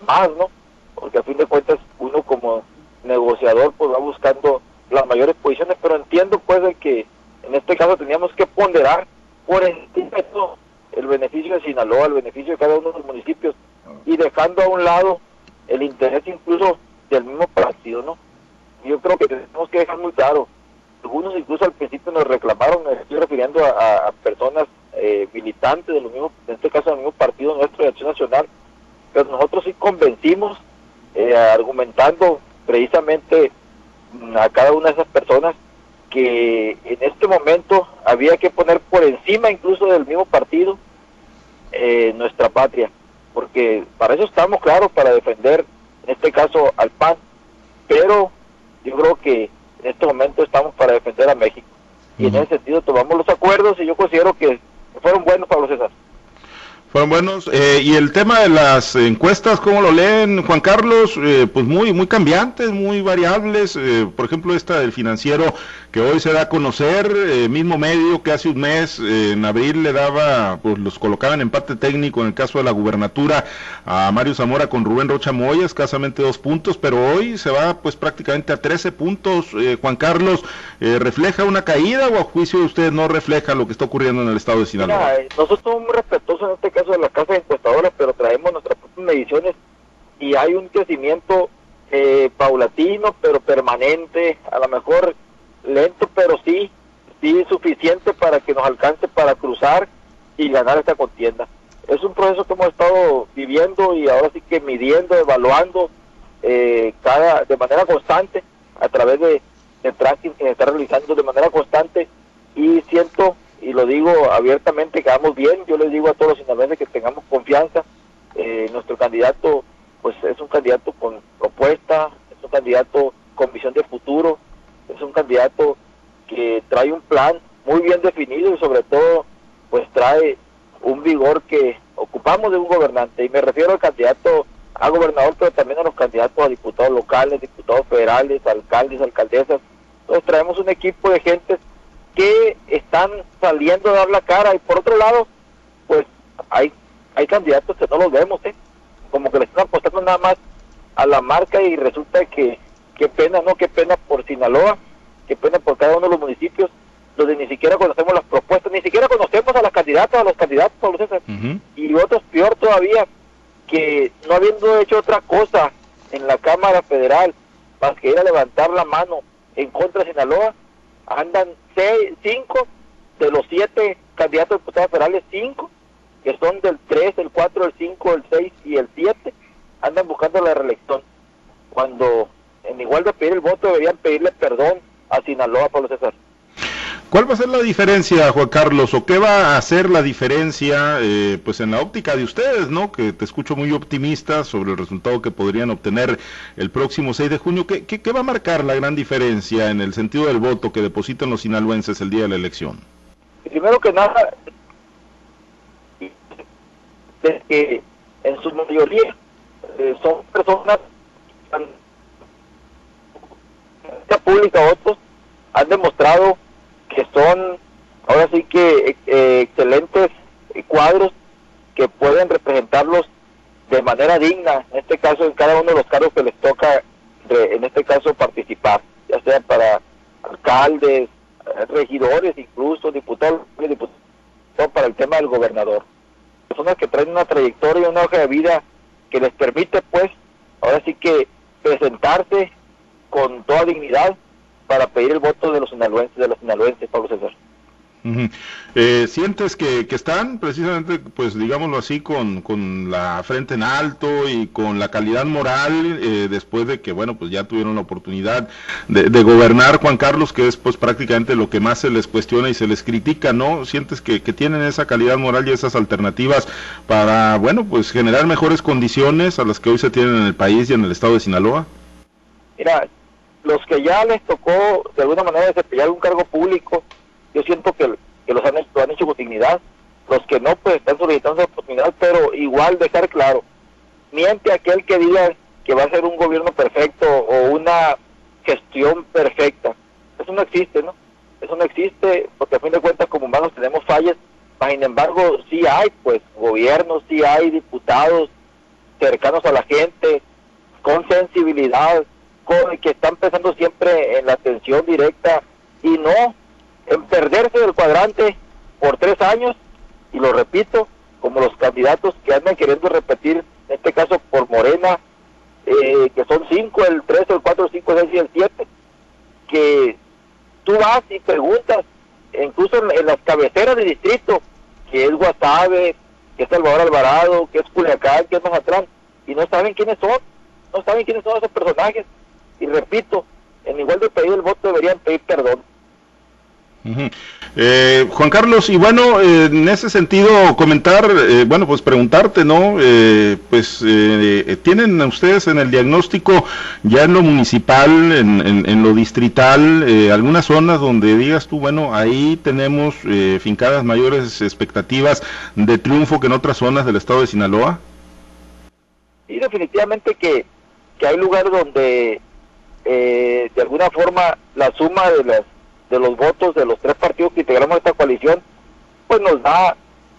más 0.06 0.30
no 0.38 0.50
porque 0.96 1.20
a 1.20 1.24
fin 1.24 1.38
de 1.38 1.46
cuentas 1.46 1.78
uno 2.00 2.24
como 2.24 2.64
negociador 3.04 3.72
pues 3.78 3.92
va 3.92 4.00
buscando 4.00 4.62
las 4.90 5.06
mayores 5.06 5.36
posiciones 5.42 5.78
pero 5.82 5.96
entiendo 5.96 6.40
pues 6.40 6.62
de 6.62 6.74
que 6.74 7.06
en 7.44 7.56
este 7.56 7.78
caso 7.78 7.96
teníamos 7.96 8.34
que 8.34 8.46
ponderar 8.48 9.08
por 9.46 9.64
encima 9.64 10.18
de 10.18 10.24
todo 10.24 10.58
el 10.92 11.08
beneficio 11.08 11.54
de 11.54 11.62
Sinaloa 11.62 12.08
el 12.08 12.14
beneficio 12.14 12.54
de 12.54 12.58
cada 12.58 12.78
uno 12.78 12.92
de 12.92 12.98
los 12.98 13.08
municipios 13.08 13.56
y 14.06 14.18
dejando 14.18 14.64
a 14.64 14.68
un 14.68 14.84
lado 14.84 15.20
el 15.68 15.84
interés 15.84 16.24
incluso 16.26 16.78
del 17.10 17.24
mismo 17.26 17.48
partido, 17.48 18.02
¿no? 18.02 18.18
Yo 18.84 19.00
creo 19.00 19.18
que 19.18 19.28
tenemos 19.28 19.70
que 19.70 19.80
dejar 19.80 19.98
muy 19.98 20.12
claro, 20.14 20.48
algunos 21.04 21.36
incluso 21.38 21.66
al 21.66 21.74
principio 21.74 22.12
nos 22.12 22.24
reclamaron, 22.24 22.84
me 22.86 22.94
estoy 22.94 23.18
refiriendo 23.18 23.64
a, 23.66 24.12
personas 24.24 24.66
eh, 24.94 25.28
militantes 25.34 25.94
de 25.94 26.02
los 26.02 26.12
mismos, 26.12 26.32
en 26.48 26.56
este 26.56 26.70
caso 26.70 26.90
del 26.90 27.00
mismo 27.00 27.12
partido 27.12 27.56
nuestro 27.56 27.84
de 27.84 27.90
Acción 27.90 28.10
Nacional, 28.10 28.48
pero 29.14 29.30
nosotros 29.30 29.64
sí 29.66 29.74
convencimos, 29.74 30.58
eh, 31.16 31.36
argumentando 31.36 32.40
precisamente 32.66 33.52
mm, 34.14 34.17
a 34.36 34.50
cada 34.50 34.74
una 34.74 34.88
de 34.88 34.94
esas 34.94 35.08
personas 35.08 35.56
que 36.10 36.78
en 36.84 36.98
este 37.02 37.28
momento 37.28 37.88
había 38.06 38.38
que 38.38 38.50
poner 38.50 38.80
por 38.80 39.04
encima 39.04 39.52
incluso 39.52 39.86
del 39.88 40.06
mismo 40.06 40.26
partido 40.26 40.78
eh, 41.72 42.14
nuestra 42.16 42.50
patria 42.50 42.90
porque 43.38 43.84
para 44.00 44.16
eso 44.16 44.24
estamos 44.24 44.60
claros, 44.62 44.92
para 44.92 45.14
defender 45.14 45.64
en 46.08 46.10
este 46.10 46.32
caso 46.32 46.74
al 46.76 46.90
PAN, 46.90 47.18
pero 47.88 48.32
yo 48.84 48.96
creo 48.96 49.16
que 49.16 49.44
en 49.84 49.92
este 49.92 50.08
momento 50.08 50.42
estamos 50.42 50.74
para 50.74 50.94
defender 50.94 51.30
a 51.30 51.36
México. 51.36 51.68
Y 52.18 52.26
en 52.26 52.36
ese 52.36 52.48
sentido 52.48 52.82
tomamos 52.82 53.16
los 53.16 53.30
acuerdos 53.30 53.80
y 53.80 53.86
yo 53.86 53.96
considero 53.96 54.34
que 54.34 54.60
fueron 55.04 55.24
buenos 55.24 55.48
para 55.48 55.62
los 55.62 55.70
César. 55.70 55.92
Fueron 56.92 57.10
buenos. 57.10 57.50
Eh, 57.52 57.82
y 57.84 57.96
el 57.96 58.14
tema 58.14 58.40
de 58.40 58.50
las 58.50 58.96
encuestas, 58.96 59.60
¿cómo 59.60 59.82
lo 59.82 59.92
leen, 59.92 60.42
Juan 60.44 60.62
Carlos? 60.62 61.16
Eh, 61.18 61.46
pues 61.52 61.66
muy, 61.66 61.92
muy 61.92 62.08
cambiantes, 62.08 62.72
muy 62.72 63.02
variables. 63.02 63.76
Eh, 63.76 64.08
por 64.16 64.26
ejemplo, 64.26 64.56
esta 64.56 64.80
del 64.80 64.94
financiero 64.94 65.54
que 65.92 66.02
hoy 66.02 66.20
se 66.20 66.34
da 66.34 66.42
a 66.42 66.50
conocer, 66.50 67.12
eh, 67.16 67.50
mismo 67.50 67.78
medio 67.78 68.22
que 68.22 68.32
hace 68.32 68.50
un 68.50 68.60
mes, 68.60 69.00
eh, 69.00 69.32
en 69.32 69.46
abril 69.46 69.84
le 69.84 69.94
daba, 69.94 70.58
pues 70.62 70.78
los 70.78 71.00
colocaban 71.00 71.40
en 71.40 71.48
empate 71.48 71.76
técnico 71.76 72.22
en 72.22 72.28
el 72.28 72.34
caso 72.34 72.58
de 72.58 72.66
la 72.66 72.72
gubernatura 72.72 73.46
a 73.86 74.12
Mario 74.12 74.36
Zamora 74.36 74.68
con 74.68 74.84
Rubén 74.84 75.08
Rocha 75.08 75.32
Moya, 75.32 75.66
escasamente 75.66 76.22
dos 76.22 76.38
puntos, 76.38 76.78
pero 76.78 77.14
hoy 77.14 77.38
se 77.38 77.50
va 77.50 77.82
pues 77.82 77.96
prácticamente 77.96 78.52
a 78.52 78.62
13 78.62 78.92
puntos. 78.92 79.48
Eh, 79.54 79.78
Juan 79.80 79.96
Carlos, 79.96 80.44
¿refleja 80.80 81.44
una 81.46 81.64
caída 81.64 82.08
o 82.10 82.20
a 82.20 82.24
juicio 82.24 82.60
de 82.60 82.66
usted 82.66 82.92
no 82.92 83.08
refleja 83.08 83.56
lo 83.56 83.66
que 83.66 83.72
está 83.72 83.86
ocurriendo 83.86 84.22
en 84.22 84.30
el 84.30 84.38
estado 84.38 84.60
de 84.60 84.66
Sinaloa? 84.66 85.14
nosotros 85.30 85.60
somos 85.64 85.82
muy 85.82 85.94
respetuosos 85.94 86.50
en 86.50 86.56
este 86.56 86.72
caso 86.78 86.92
de 86.92 87.00
la 87.00 87.10
casa 87.10 87.34
de 87.34 87.40
encuestadoras, 87.40 87.92
pero 87.98 88.14
traemos 88.14 88.52
nuestras 88.52 88.78
propias 88.78 89.06
mediciones 89.06 89.56
y 90.20 90.36
hay 90.36 90.54
un 90.54 90.68
crecimiento 90.68 91.50
paulatino, 92.38 93.16
pero 93.22 93.40
permanente, 93.40 94.38
a 94.52 94.60
lo 94.60 94.68
mejor 94.68 95.16
lento, 95.64 96.10
pero 96.14 96.38
sí, 96.44 96.70
sí 97.22 97.46
suficiente 97.50 98.14
para 98.14 98.40
que 98.40 98.54
nos 98.54 98.66
alcance 98.66 99.08
para 99.08 99.36
cruzar 99.36 99.88
y 100.38 100.50
ganar 100.50 100.78
esta 100.78 100.96
contienda. 100.96 101.48
Es 101.88 102.04
un 102.04 102.14
proceso 102.14 102.44
que 102.44 102.54
hemos 102.54 102.68
estado 102.68 103.28
viviendo 103.36 103.96
y 103.96 104.10
ahora 104.10 104.30
sí 104.34 104.42
que 104.42 104.60
midiendo, 104.60 105.16
evaluando 105.16 105.90
eh, 106.44 106.94
cada 107.02 107.46
de 107.46 107.58
manera 107.58 107.86
constante 107.86 108.44
a 108.80 108.90
través 108.90 109.20
de, 109.20 109.42
de 109.82 109.92
tracking 109.94 110.34
que 110.34 110.44
se 110.44 110.52
está 110.52 110.66
realizando 110.66 111.16
de 111.16 111.24
manera 111.24 111.50
constante 111.50 112.08
y 112.56 112.82
siento 112.90 113.36
y 113.62 113.74
lo 113.74 113.86
digo 113.86 114.32
abiertamente 114.32 115.04
que 115.04 115.10
vamos 115.10 115.36
bien. 115.36 115.66
Yo 115.68 115.78
les 115.78 115.92
digo 115.92 116.10
a 116.10 116.14
todos 116.14 116.32
los 116.32 116.40
sinaloenses 116.40 116.78
que 116.78 116.86
tengamos 116.86 117.24
confianza. 117.30 117.84
Eh, 118.36 118.70
nuestro 118.72 118.98
candidato 118.98 119.64
pues 120.02 120.16
es 120.24 120.40
un 120.40 120.48
candidato 120.48 120.92
con 120.94 121.20
propuesta, 121.40 122.10
es 122.36 122.44
un 122.44 122.50
candidato 122.50 123.14
con 123.36 123.52
visión 123.52 123.74
de 123.74 123.84
futuro, 123.84 124.38
es 124.94 125.02
un 125.02 125.12
candidato 125.12 125.76
que 126.28 126.64
trae 126.70 126.92
un 126.92 127.02
plan 127.02 127.40
muy 127.66 127.82
bien 127.82 128.02
definido 128.02 128.54
y 128.54 128.58
sobre 128.58 128.84
todo 128.84 129.26
pues 129.70 129.88
trae 129.92 130.38
un 130.82 131.04
vigor 131.04 131.42
que 131.44 131.78
ocupamos 131.96 132.52
de 132.52 132.58
un 132.58 132.68
gobernante 132.68 133.26
y 133.26 133.30
me 133.30 133.42
refiero 133.42 133.72
al 133.72 133.80
candidato 133.80 134.46
a 134.76 134.90
gobernador 134.90 135.36
pero 135.38 135.52
también 135.52 135.80
a 135.80 135.84
los 135.84 135.96
candidatos 135.96 136.46
a 136.46 136.50
diputados 136.50 136.92
locales, 136.92 137.42
diputados 137.42 137.88
federales, 137.88 138.46
alcaldes, 138.46 139.02
alcaldesas. 139.02 139.60
Entonces 140.02 140.26
traemos 140.26 140.60
un 140.60 140.70
equipo 140.70 141.10
de 141.10 141.20
gente 141.20 141.58
que 142.18 142.58
están 142.68 143.12
saliendo 143.40 143.92
a 143.92 143.94
dar 143.94 144.10
la 144.10 144.22
cara 144.22 144.56
y 144.56 144.58
por 144.58 144.80
otro 144.80 144.98
lado 144.98 145.28
pues 145.86 146.04
hay 146.50 146.74
hay 147.16 147.28
candidatos 147.28 147.78
que 147.78 147.88
no 147.88 147.98
los 147.98 148.12
vemos, 148.12 148.40
¿eh? 148.44 148.54
como 149.12 149.32
que 149.32 149.40
le 149.40 149.46
están 149.46 149.66
apostando 149.66 150.02
nada 150.02 150.18
más 150.18 150.36
a 150.96 151.06
la 151.06 151.22
marca 151.22 151.62
y 151.62 151.76
resulta 151.76 152.26
que 152.26 152.60
qué 152.96 153.08
pena, 153.08 153.42
¿no? 153.46 153.56
Qué 153.56 153.68
pena 153.68 153.96
por 153.98 154.26
Sinaloa, 154.26 154.78
qué 155.28 155.36
pena 155.36 155.60
por 155.60 155.78
cada 155.78 155.96
uno 155.96 156.08
de 156.08 156.12
los 156.12 156.20
municipios 156.20 156.72
donde 157.16 157.36
ni 157.36 157.48
siquiera 157.48 157.78
conocemos 157.78 158.14
las 158.14 158.24
propuestas, 158.24 158.72
ni 158.72 158.82
siquiera 158.82 159.08
conocemos 159.08 159.56
a 159.56 159.62
las 159.62 159.72
candidatas, 159.72 160.22
a 160.22 160.24
los 160.24 160.34
candidatos, 160.34 160.74
Pablo 160.80 160.98
César. 160.98 161.22
Y 161.76 161.94
otros, 161.94 162.22
peor 162.32 162.56
todavía, 162.56 163.08
que 163.68 164.12
no 164.28 164.36
habiendo 164.36 164.80
hecho 164.80 165.00
otra 165.00 165.22
cosa 165.22 165.72
en 166.12 166.28
la 166.28 166.38
Cámara 166.38 166.82
Federal 166.82 167.34
más 167.82 167.94
que 167.96 168.10
ir 168.10 168.20
a 168.20 168.24
levantar 168.24 168.70
la 168.70 168.86
mano 168.86 169.20
en 169.56 169.70
contra 169.72 170.04
de 170.04 170.12
Sinaloa, 170.12 170.54
andan 171.08 171.50
seis, 171.76 172.14
cinco 172.22 172.68
de 173.20 173.32
los 173.32 173.46
siete 173.50 173.98
candidatos 174.16 174.60
diputados 174.60 174.92
federales, 174.92 175.24
cinco, 175.32 175.70
que 176.24 176.38
son 176.38 176.60
del 176.62 176.78
3, 176.88 177.18
el 177.18 177.30
4, 177.32 177.66
el 177.66 177.74
5, 177.78 178.14
el 178.14 178.24
6 178.30 178.54
y 178.66 178.76
el 178.76 178.90
7, 178.96 179.34
andan 179.82 180.08
buscando 180.08 180.42
la 180.42 180.54
reelección. 180.54 181.02
Cuando 181.70 182.30
en 182.64 182.82
igual 182.82 183.04
de 183.04 183.14
pedir 183.14 183.34
el 183.34 183.40
voto 183.40 183.68
deberían 183.68 183.98
pedirle 183.98 184.32
perdón 184.34 184.80
a 185.10 185.22
Sinaloa, 185.22 185.70
Pablo 185.70 185.88
César. 185.88 186.14
¿Cuál 187.10 187.30
va 187.30 187.36
a 187.36 187.38
ser 187.38 187.48
la 187.48 187.60
diferencia, 187.60 188.32
Juan 188.32 188.50
Carlos, 188.50 188.94
o 188.94 189.06
qué 189.06 189.18
va 189.18 189.54
a 189.54 189.58
hacer 189.58 189.90
la 189.90 190.02
diferencia, 190.02 191.00
eh, 191.02 191.40
pues 191.44 191.62
en 191.62 191.72
la 191.72 191.80
óptica 191.80 192.16
de 192.18 192.24
ustedes, 192.24 192.70
¿no? 192.70 192.92
Que 192.92 193.14
te 193.14 193.24
escucho 193.24 193.56
muy 193.56 193.72
optimista 193.72 194.44
sobre 194.44 194.72
el 194.72 194.78
resultado 194.78 195.22
que 195.22 195.32
podrían 195.32 195.70
obtener 195.70 196.20
el 196.58 196.70
próximo 196.70 197.14
6 197.14 197.30
de 197.30 197.38
junio. 197.38 197.66
¿Qué, 197.66 197.86
qué, 197.86 198.12
va 198.12 198.20
a 198.20 198.24
marcar 198.24 198.66
la 198.66 198.76
gran 198.76 198.96
diferencia 198.96 199.70
en 199.70 199.80
el 199.80 199.94
sentido 199.94 200.26
del 200.26 200.40
voto 200.40 200.74
que 200.74 200.82
depositan 200.82 201.30
los 201.30 201.42
sinaloenses 201.42 202.02
el 202.02 202.10
día 202.10 202.24
de 202.24 202.30
la 202.30 202.36
elección? 202.36 202.80
Primero 203.46 203.80
que 203.80 203.94
nada, 203.94 204.34
que 207.22 207.82
en 208.24 208.42
su 208.42 208.52
mayoría 208.54 209.16
eh, 209.80 209.96
son 210.04 210.24
personas 210.34 210.80
pública 214.28 214.60
otros 214.72 214.98
han 215.54 215.70
demostrado 215.70 216.38
que 216.90 217.06
son 217.14 217.58
ahora 218.08 218.30
sí 218.34 218.44
que 218.44 218.96
eh, 219.06 219.42
excelentes 219.42 220.10
cuadros 220.68 221.12
que 221.76 221.88
pueden 221.88 222.30
representarlos 222.30 223.08
de 223.70 223.82
manera 223.82 224.18
digna, 224.18 224.66
en 224.72 224.80
este 224.80 224.98
caso 224.98 225.26
en 225.26 225.34
cada 225.34 225.60
uno 225.60 225.72
de 225.72 225.78
los 225.78 225.86
cargos 225.86 226.14
que 226.14 226.24
les 226.24 226.34
toca, 226.36 226.84
en 227.30 227.64
este 227.64 227.84
caso 227.84 228.14
participar, 228.14 228.82
ya 229.10 229.22
sea 229.22 229.40
para 229.42 229.82
alcaldes, 230.24 231.10
regidores, 231.70 232.38
incluso 232.38 232.92
diputados, 232.92 233.42
diputados, 233.58 233.96
para 234.74 234.88
el 234.88 234.96
tema 234.96 235.18
del 235.18 235.28
gobernador. 235.28 235.84
Personas 236.48 236.76
que 236.76 236.88
traen 236.88 237.10
una 237.10 237.26
trayectoria 237.26 237.90
una 237.90 238.04
hoja 238.04 238.20
de 238.20 238.28
vida 238.28 238.64
que 239.10 239.20
les 239.20 239.32
permite 239.32 239.82
pues 239.84 240.10
ahora 240.62 240.82
sí 240.86 240.94
que 240.96 241.28
presentarse 241.62 242.52
con 243.10 243.44
toda 243.44 243.66
dignidad 243.66 244.18
para 244.68 244.88
pedir 244.88 245.12
el 245.12 245.20
voto 245.20 245.52
de 245.52 245.62
los 245.62 245.70
sinaloenses, 245.70 246.18
de 246.18 246.28
los 246.28 246.40
sinaloenses, 246.40 246.90
Pablo 246.90 247.10
César. 247.10 247.32
Eh, 248.76 249.08
¿Sientes 249.10 249.56
que, 249.56 249.86
están 249.90 250.40
precisamente, 250.40 251.00
pues 251.00 251.38
digámoslo 251.38 251.78
así, 251.78 252.00
con, 252.00 252.92
la 252.92 253.22
frente 253.24 253.56
en 253.56 253.64
alto 253.64 254.30
y 254.30 254.48
con 254.48 254.80
la 254.80 254.90
calidad 254.90 255.26
moral 255.26 256.00
eh, 256.02 256.28
después 256.30 256.68
de 256.68 256.80
que, 256.80 256.92
bueno, 256.92 257.18
pues 257.18 257.32
ya 257.32 257.46
tuvieron 257.46 257.76
la 257.76 257.82
oportunidad 257.82 258.48
de, 258.88 259.24
gobernar 259.24 259.78
Juan 259.82 259.98
Carlos, 259.98 260.32
que 260.32 260.48
es 260.48 260.56
pues 260.58 260.78
prácticamente 260.78 261.36
lo 261.36 261.50
que 261.50 261.60
más 261.60 261.80
se 261.80 261.90
les 261.90 262.08
cuestiona 262.08 262.50
y 262.50 262.54
se 262.54 262.68
les 262.68 262.84
critica, 262.84 263.34
¿no? 263.34 263.66
¿Sientes 263.66 264.00
que, 264.00 264.22
que 264.22 264.32
tienen 264.32 264.62
esa 264.62 264.86
calidad 264.86 265.18
moral 265.18 265.48
y 265.48 265.52
esas 265.52 265.76
alternativas 265.76 266.48
para, 266.86 267.38
bueno, 267.38 267.66
pues 267.66 267.92
generar 267.92 268.26
mejores 268.28 268.62
condiciones 268.62 269.40
a 269.40 269.44
las 269.44 269.60
que 269.60 269.72
hoy 269.72 269.80
se 269.80 269.90
tienen 269.90 270.16
en 270.16 270.24
el 270.24 270.36
país 270.36 270.70
y 270.70 270.74
en 270.74 270.86
el 270.86 270.92
estado 270.92 271.16
de 271.16 271.20
Sinaloa? 271.20 271.66
Mira, 272.58 272.88
los 273.48 273.66
que 273.66 273.82
ya 273.82 274.04
les 274.06 274.22
tocó 274.24 274.92
de 274.96 275.04
alguna 275.04 275.24
manera 275.24 275.48
desempeñar 275.48 275.90
un 275.90 276.00
cargo 276.00 276.26
público, 276.26 276.84
yo 277.34 277.42
siento 277.44 277.72
que, 277.74 277.88
los 277.88 278.46
han, 278.46 278.56
lo 278.76 278.82
han 278.82 278.92
hecho 278.92 279.06
con 279.06 279.16
dignidad. 279.16 279.62
Los 280.10 280.26
que 280.28 280.40
no, 280.40 280.56
pues 280.58 280.76
están 280.76 280.98
solicitando 280.98 281.42
esa 281.42 281.52
oportunidad, 281.52 281.94
pero 282.00 282.34
igual 282.34 282.78
dejar 282.78 283.10
claro, 283.10 283.44
miente 284.12 284.52
aquel 284.52 284.86
que 284.86 284.98
diga 285.00 285.36
que 285.64 285.74
va 285.74 285.84
a 285.84 285.90
ser 285.90 286.06
un 286.06 286.16
gobierno 286.16 286.52
perfecto 286.52 287.06
o 287.06 287.52
una 287.52 287.98
gestión 288.46 289.04
perfecta. 289.06 289.76
Eso 290.20 290.32
no 290.32 290.42
existe, 290.42 290.82
¿no? 290.82 290.94
Eso 291.42 291.56
no 291.56 291.64
existe 291.64 292.30
porque 292.38 292.56
a 292.56 292.60
fin 292.60 292.72
de 292.72 292.80
cuentas 292.80 293.08
como 293.08 293.26
humanos 293.26 293.52
tenemos 293.54 293.84
fallas, 293.86 294.16
sin 294.70 294.84
embargo 294.84 295.38
sí 295.50 295.66
hay 295.68 295.90
pues 296.04 296.22
gobiernos, 296.36 297.04
sí 297.08 297.24
hay 297.24 297.52
diputados 297.52 298.30
cercanos 299.00 299.46
a 299.46 299.52
la 299.52 299.64
gente, 299.64 300.22
con 300.82 301.08
sensibilidad, 301.10 302.06
que 302.82 302.92
están 302.92 303.16
pensando 303.18 303.54
siempre 303.54 304.20
en 304.20 304.26
la 304.26 304.34
atención 304.34 304.86
directa 304.86 305.42
y 305.84 305.98
no 305.98 306.34
en 306.86 307.04
perderse 307.04 307.60
del 307.60 307.74
cuadrante 307.74 308.38
por 308.80 308.98
tres 308.98 309.20
años, 309.22 309.56
y 310.14 310.20
lo 310.20 310.32
repito, 310.32 310.88
como 311.20 311.42
los 311.42 311.56
candidatos 311.58 312.16
que 312.24 312.34
andan 312.34 312.56
queriendo 312.56 312.88
repetir, 312.88 313.44
en 313.68 313.76
este 313.76 313.92
caso 313.92 314.20
por 314.30 314.50
Morena, 314.50 315.00
eh, 315.66 316.10
que 316.16 316.24
son 316.26 316.46
cinco, 316.50 316.86
el 316.86 317.02
tres, 317.04 317.26
el 317.30 317.42
cuatro, 317.42 317.66
el 317.66 317.72
cinco, 317.72 317.92
el 317.92 318.00
seis 318.00 318.12
y 318.14 318.18
el 318.20 318.30
siete, 318.34 318.68
que 319.50 319.98
tú 320.64 320.78
vas 320.78 321.04
y 321.10 321.20
preguntas, 321.20 321.84
incluso 322.34 322.78
en, 322.92 323.06
las 323.06 323.18
cabeceras 323.26 323.76
de 323.76 323.84
distrito, 323.84 324.42
que 324.90 325.06
es 325.06 325.12
Guasave, 325.12 325.96
que 326.38 326.44
es 326.44 326.50
Salvador 326.50 326.82
Alvarado, 326.82 327.50
que 327.52 327.60
es 327.60 327.70
Culiacán, 327.74 328.26
que 328.26 328.38
es 328.38 328.44
Mazatlán, 328.44 328.86
y 329.26 329.36
no 329.36 329.46
saben 329.48 329.74
quiénes 329.74 329.98
son, 330.00 330.18
no 330.74 330.84
saben 330.84 331.04
quiénes 331.04 331.24
son 331.24 331.38
esos 331.38 331.52
personajes, 331.52 332.06
y 332.60 332.66
repito, 332.66 333.26
en 333.66 333.80
igual 333.80 334.00
de 334.00 334.10
pedir 334.10 334.34
el 334.34 334.42
voto 334.42 334.68
deberían 334.70 335.00
pedir 335.00 335.22
perdón. 335.22 335.62
Eh, 337.56 338.08
Juan 338.12 338.30
Carlos, 338.30 338.70
y 338.70 338.78
bueno, 338.78 339.20
eh, 339.20 339.46
en 339.46 339.68
ese 339.68 339.90
sentido 339.90 340.56
comentar, 340.56 341.10
eh, 341.12 341.44
bueno, 341.46 341.66
pues 341.66 341.82
preguntarte, 341.82 342.46
¿no? 342.46 342.78
pues 343.50 343.84
tienen 344.64 345.02
ustedes 345.02 345.48
en 345.48 345.58
el 345.58 345.72
diagnóstico, 345.72 346.46
ya 346.84 347.04
en 347.04 347.14
lo 347.14 347.22
municipal, 347.22 348.12
en, 348.12 348.66
en 348.68 348.84
lo 348.84 348.94
distrital, 348.94 349.84
algunas 350.12 350.46
zonas 350.46 350.80
donde 350.80 351.18
digas 351.18 351.48
tú, 351.48 351.60
bueno, 351.60 351.96
ahí 351.96 352.40
tenemos 352.44 352.96
fincadas 353.40 353.84
mayores 353.84 354.42
expectativas 354.42 355.24
de 355.56 355.78
triunfo 355.78 356.20
que 356.20 356.28
en 356.28 356.34
otras 356.34 356.58
zonas 356.58 356.86
del 356.86 356.96
estado 356.96 357.22
de 357.22 357.28
Sinaloa? 357.28 357.80
Sí, 359.28 359.40
definitivamente 359.40 360.16
que, 360.16 360.46
que 361.00 361.08
hay 361.08 361.18
lugares 361.18 361.52
donde 361.52 362.22
eh, 362.90 363.52
de 363.54 363.62
alguna 363.62 363.90
forma 363.90 364.38
la 364.56 364.72
suma 364.72 365.10
de 365.12 365.24
las 365.26 365.42
de 365.90 366.00
los 366.00 366.16
votos 366.16 366.56
de 366.56 366.66
los 366.66 366.80
tres 366.80 366.96
partidos 366.96 367.34
que 367.34 367.42
integramos 367.42 367.78
esta 367.78 367.94
coalición 367.94 368.42
pues 369.08 369.20
nos 369.22 369.42
da 369.42 369.76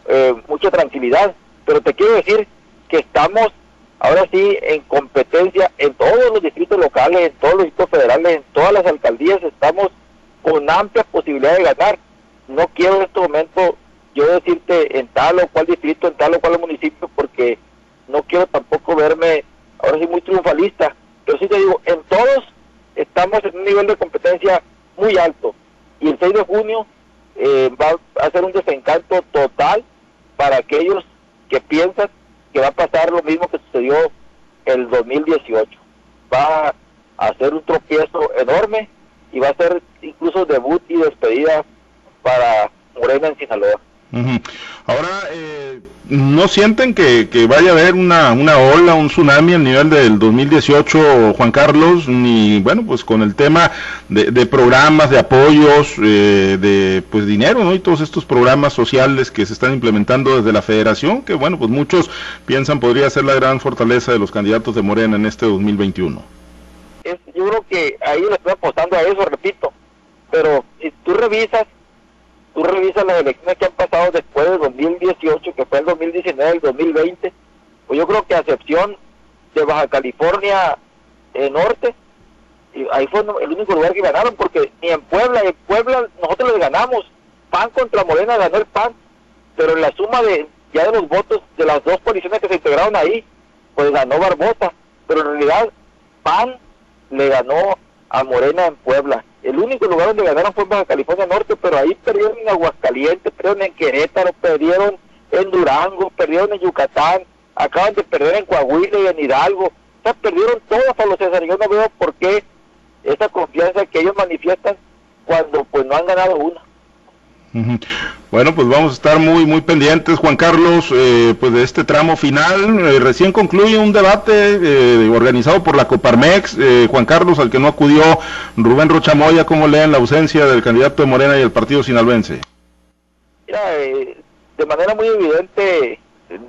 eh, 0.06 0.34
mucha 0.46 0.70
tranquilidad. 0.70 1.34
Pero 1.64 1.80
te 1.80 1.94
quiero 1.94 2.14
decir 2.14 2.46
que 2.88 2.98
estamos 2.98 3.48
ahora 3.98 4.24
sí 4.30 4.58
en 4.62 4.82
competencia 4.82 5.70
en 5.78 5.94
todos 5.94 6.30
los 6.32 6.42
distritos 6.42 6.78
locales 6.78 7.20
en 7.20 7.32
todos 7.32 7.54
los 7.54 7.64
distritos 7.64 7.90
federales 7.90 8.36
en 8.36 8.42
todas 8.52 8.72
las 8.72 8.86
alcaldías. 8.86 9.42
Estamos 9.42 9.88
con 10.42 10.68
amplia 10.70 11.04
posibilidad 11.04 11.56
de 11.56 11.64
ganar. 11.64 11.98
No 12.48 12.66
quiero 12.68 12.96
en 12.96 13.02
este 13.02 13.20
momento 13.20 13.76
yo 14.14 14.26
decirte 14.26 14.98
en 14.98 15.06
tal 15.08 15.38
o 15.38 15.48
cual 15.48 15.66
distrito 15.66 16.08
en 16.08 16.14
tal 16.14 16.34
o 16.34 16.40
cual 16.40 16.58
municipio 16.58 17.10
porque 17.14 17.58
no 18.08 18.22
quiero 18.24 18.46
tampoco 18.46 18.94
verme 18.94 19.44
ahora 19.78 19.98
sí 19.98 20.06
muy 20.06 20.20
triunfalista. 20.20 20.94
Pero 21.24 21.38
sí 21.38 21.46
te 21.46 21.56
digo 21.56 21.80
en 21.84 22.00
todos 22.04 22.44
estamos 22.98 23.42
en 23.44 23.56
un 23.56 23.64
nivel 23.64 23.86
de 23.86 23.96
competencia 23.96 24.62
muy 24.96 25.16
alto 25.16 25.54
y 26.00 26.08
el 26.08 26.18
6 26.18 26.32
de 26.32 26.44
junio 26.44 26.86
eh, 27.36 27.70
va 27.80 27.98
a 28.20 28.30
ser 28.30 28.44
un 28.44 28.52
desencanto 28.52 29.22
total 29.32 29.84
para 30.36 30.56
aquellos 30.56 31.04
que 31.48 31.60
piensan 31.60 32.10
que 32.52 32.60
va 32.60 32.68
a 32.68 32.72
pasar 32.72 33.10
lo 33.10 33.22
mismo 33.22 33.48
que 33.48 33.58
sucedió 33.58 33.94
el 34.64 34.90
2018. 34.90 35.78
Va 36.32 36.74
a 37.16 37.34
ser 37.34 37.54
un 37.54 37.62
tropiezo 37.62 38.32
enorme 38.36 38.88
y 39.32 39.38
va 39.38 39.50
a 39.50 39.56
ser 39.56 39.82
incluso 40.02 40.44
debut 40.44 40.82
y 40.88 40.96
despedida 40.96 41.64
para 42.22 42.70
Morena 42.94 43.28
en 43.28 43.38
Sinaloa. 43.38 43.80
Ahora, 44.10 45.08
eh, 45.32 45.80
¿no 46.08 46.48
sienten 46.48 46.94
que, 46.94 47.46
vaya 47.46 47.70
a 47.70 47.72
haber 47.72 47.92
una, 47.92 48.32
una 48.32 48.56
ola, 48.56 48.94
un 48.94 49.08
tsunami 49.08 49.52
al 49.52 49.64
nivel 49.64 49.90
del 49.90 50.18
2018, 50.18 51.34
Juan 51.34 51.52
Carlos? 51.52 52.08
Ni, 52.08 52.60
bueno, 52.60 52.84
pues 52.86 53.04
con 53.04 53.20
el 53.20 53.34
tema 53.34 53.70
de, 54.08 54.46
programas, 54.46 55.10
de 55.10 55.18
apoyos, 55.18 55.94
eh, 56.02 56.56
de 56.58 57.02
pues 57.10 57.26
dinero, 57.26 57.62
¿no? 57.64 57.74
Y 57.74 57.80
todos 57.80 58.00
estos 58.00 58.24
programas 58.24 58.72
sociales 58.72 59.30
que 59.30 59.44
se 59.44 59.52
están 59.52 59.74
implementando 59.74 60.38
desde 60.38 60.52
la 60.52 60.62
federación, 60.62 61.20
que 61.20 61.34
bueno, 61.34 61.58
pues 61.58 61.70
muchos 61.70 62.10
piensan 62.46 62.80
podría 62.80 63.10
ser 63.10 63.24
la 63.24 63.34
gran 63.34 63.60
fortaleza 63.60 64.12
de 64.12 64.18
los 64.18 64.30
candidatos 64.30 64.74
de 64.74 64.80
Morena 64.80 65.16
en 65.16 65.26
este 65.26 65.44
2021. 65.44 66.22
yo 67.04 67.46
creo 67.46 67.64
que 67.68 67.98
ahí 68.06 68.22
le 68.22 68.32
estoy 68.32 68.52
apostando 68.52 68.96
a 68.96 69.02
eso, 69.02 69.22
repito, 69.26 69.70
pero 70.30 70.64
si 70.80 70.90
tú 71.04 71.12
revisas 71.12 71.66
tú 72.58 72.64
revisas 72.64 73.04
las 73.04 73.20
elecciones 73.20 73.56
que 73.56 73.66
han 73.66 73.72
pasado 73.72 74.10
después 74.10 74.50
del 74.50 74.58
2018, 74.58 75.54
que 75.54 75.64
fue 75.64 75.78
el 75.78 75.84
2019, 75.84 76.50
el 76.50 76.60
2020, 76.60 77.32
pues 77.86 77.98
yo 77.98 78.04
creo 78.04 78.26
que 78.26 78.34
a 78.34 78.40
excepción 78.40 78.96
de 79.54 79.64
Baja 79.64 79.86
California 79.86 80.76
eh, 81.34 81.50
Norte, 81.50 81.94
Y 82.74 82.84
ahí 82.90 83.06
fue 83.06 83.20
el 83.20 83.52
único 83.52 83.74
lugar 83.74 83.92
que 83.92 84.00
ganaron, 84.00 84.34
porque 84.34 84.72
ni 84.82 84.88
en 84.88 85.00
Puebla, 85.02 85.40
en 85.42 85.54
Puebla 85.68 86.08
nosotros 86.20 86.50
les 86.50 86.58
ganamos. 86.58 87.08
PAN 87.50 87.70
contra 87.70 88.04
Morena 88.04 88.36
ganó 88.36 88.56
el 88.56 88.66
PAN, 88.66 88.92
pero 89.56 89.74
en 89.74 89.80
la 89.80 89.92
suma 89.92 90.20
de 90.22 90.48
ya 90.74 90.84
de 90.84 90.98
los 90.98 91.08
votos 91.08 91.40
de 91.56 91.64
las 91.64 91.82
dos 91.84 91.98
coaliciones 92.00 92.40
que 92.40 92.48
se 92.48 92.54
integraron 92.54 92.96
ahí, 92.96 93.24
pues 93.76 93.92
ganó 93.92 94.18
Barbosa. 94.18 94.72
Pero 95.06 95.20
en 95.20 95.26
realidad 95.26 95.68
PAN 96.24 96.58
le 97.10 97.28
ganó 97.28 97.78
a 98.08 98.24
Morena 98.24 98.66
en 98.66 98.74
Puebla. 98.76 99.24
El 99.42 99.58
único 99.58 99.86
lugar 99.86 100.08
donde 100.08 100.24
ganaron 100.24 100.52
fue 100.52 100.64
en 100.64 100.84
California 100.84 101.26
Norte, 101.26 101.56
pero 101.56 101.78
ahí 101.78 101.94
perdieron 101.94 102.36
en 102.38 102.48
Aguascalientes, 102.48 103.32
perdieron 103.32 103.62
en 103.62 103.74
Querétaro, 103.74 104.32
perdieron 104.40 104.96
en 105.30 105.50
Durango, 105.50 106.10
perdieron 106.10 106.52
en 106.52 106.60
Yucatán, 106.60 107.22
acaban 107.54 107.94
de 107.94 108.02
perder 108.02 108.36
en 108.36 108.46
Coahuila 108.46 108.98
y 108.98 109.06
en 109.06 109.20
Hidalgo. 109.20 109.66
O 109.66 110.02
sea, 110.02 110.14
perdieron 110.14 110.60
todos 110.68 110.94
a 110.96 111.06
los 111.06 111.18
César. 111.18 111.44
Yo 111.44 111.56
no 111.56 111.68
veo 111.68 111.88
por 111.98 112.14
qué 112.14 112.42
esa 113.04 113.28
confianza 113.28 113.86
que 113.86 114.00
ellos 114.00 114.14
manifiestan 114.16 114.76
cuando 115.24 115.64
pues 115.64 115.84
no 115.84 115.94
han 115.94 116.06
ganado 116.06 116.36
una. 116.36 116.62
Bueno, 118.30 118.54
pues 118.54 118.68
vamos 118.68 118.90
a 118.90 118.94
estar 118.94 119.18
muy 119.18 119.46
muy 119.46 119.62
pendientes, 119.62 120.18
Juan 120.18 120.36
Carlos, 120.36 120.92
eh, 120.92 121.34
pues 121.40 121.52
de 121.52 121.62
este 121.62 121.82
tramo 121.82 122.16
final. 122.16 122.78
Eh, 122.80 123.00
recién 123.00 123.32
concluye 123.32 123.78
un 123.78 123.92
debate 123.92 124.32
eh, 124.32 125.08
organizado 125.08 125.62
por 125.62 125.74
la 125.74 125.88
Coparmex. 125.88 126.58
Juan 126.90 127.06
Carlos, 127.06 127.38
al 127.38 127.50
que 127.50 127.58
no 127.58 127.68
acudió 127.68 128.02
Rubén 128.56 128.90
Rochamoya, 128.90 129.44
¿cómo 129.44 129.66
leen 129.66 129.92
la 129.92 129.98
ausencia 129.98 130.44
del 130.44 130.62
candidato 130.62 131.02
de 131.02 131.08
Morena 131.08 131.38
y 131.38 131.42
el 131.42 131.50
partido 131.50 131.82
sinalbense? 131.82 132.40
Mira, 133.46 133.60
de 133.70 134.66
manera 134.66 134.94
muy 134.94 135.06
evidente, 135.06 135.98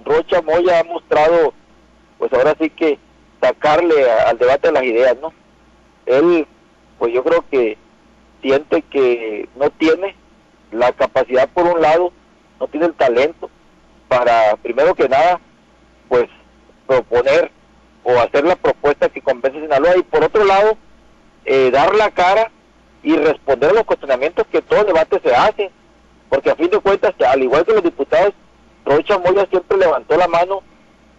Rocha 0.04 0.42
Moya 0.42 0.82
ha 0.82 0.84
mostrado, 0.84 1.54
pues 2.18 2.34
ahora 2.34 2.56
sí 2.60 2.70
que 2.72 3.00
sacarle 3.40 4.12
al 4.12 4.38
debate 4.38 4.68
de 4.68 4.74
las 4.74 4.84
ideas, 4.84 5.16
¿no? 5.22 5.32
Él, 6.06 6.46
pues 6.98 7.14
yo 7.14 7.24
creo 7.24 7.46
que 7.50 7.78
siente 8.42 8.82
que 8.82 9.48
no 9.56 9.70
tiene 9.72 10.19
la 10.72 10.92
capacidad 10.92 11.50
por 11.50 11.66
un 11.66 11.82
lado, 11.82 12.12
no 12.60 12.68
tiene 12.68 12.88
el 12.88 12.94
talento 12.94 13.50
para, 14.08 14.56
primero 14.58 14.96
que 14.96 15.08
nada, 15.08 15.40
pues 16.08 16.28
proponer 16.88 17.52
o 18.04 18.20
hacer 18.20 18.44
la 18.44 18.56
propuesta 18.56 19.10
que 19.10 19.22
convence 19.22 19.60
a 19.60 19.62
Sinaloa 19.62 19.98
y 19.98 20.04
por 20.04 20.24
otro 20.24 20.44
lado, 20.44 20.78
eh, 21.46 21.70
dar 21.72 21.94
la 21.96 22.12
cara 22.12 22.52
y 23.04 23.16
responder 23.16 23.70
a 23.70 23.74
los 23.74 23.84
cuestionamientos 23.84 24.46
que 24.52 24.62
todo 24.62 24.84
debate 24.84 25.20
se 25.24 25.34
hace, 25.34 25.72
porque 26.30 26.50
a 26.50 26.56
fin 26.56 26.70
de 26.70 26.80
cuentas, 26.80 27.14
al 27.26 27.44
igual 27.44 27.66
que 27.66 27.74
los 27.74 27.84
diputados, 27.84 28.34
Rocha 28.86 29.18
Moya 29.20 29.46
siempre 29.50 29.78
levantó 29.78 30.18
la 30.18 30.28
mano, 30.28 30.62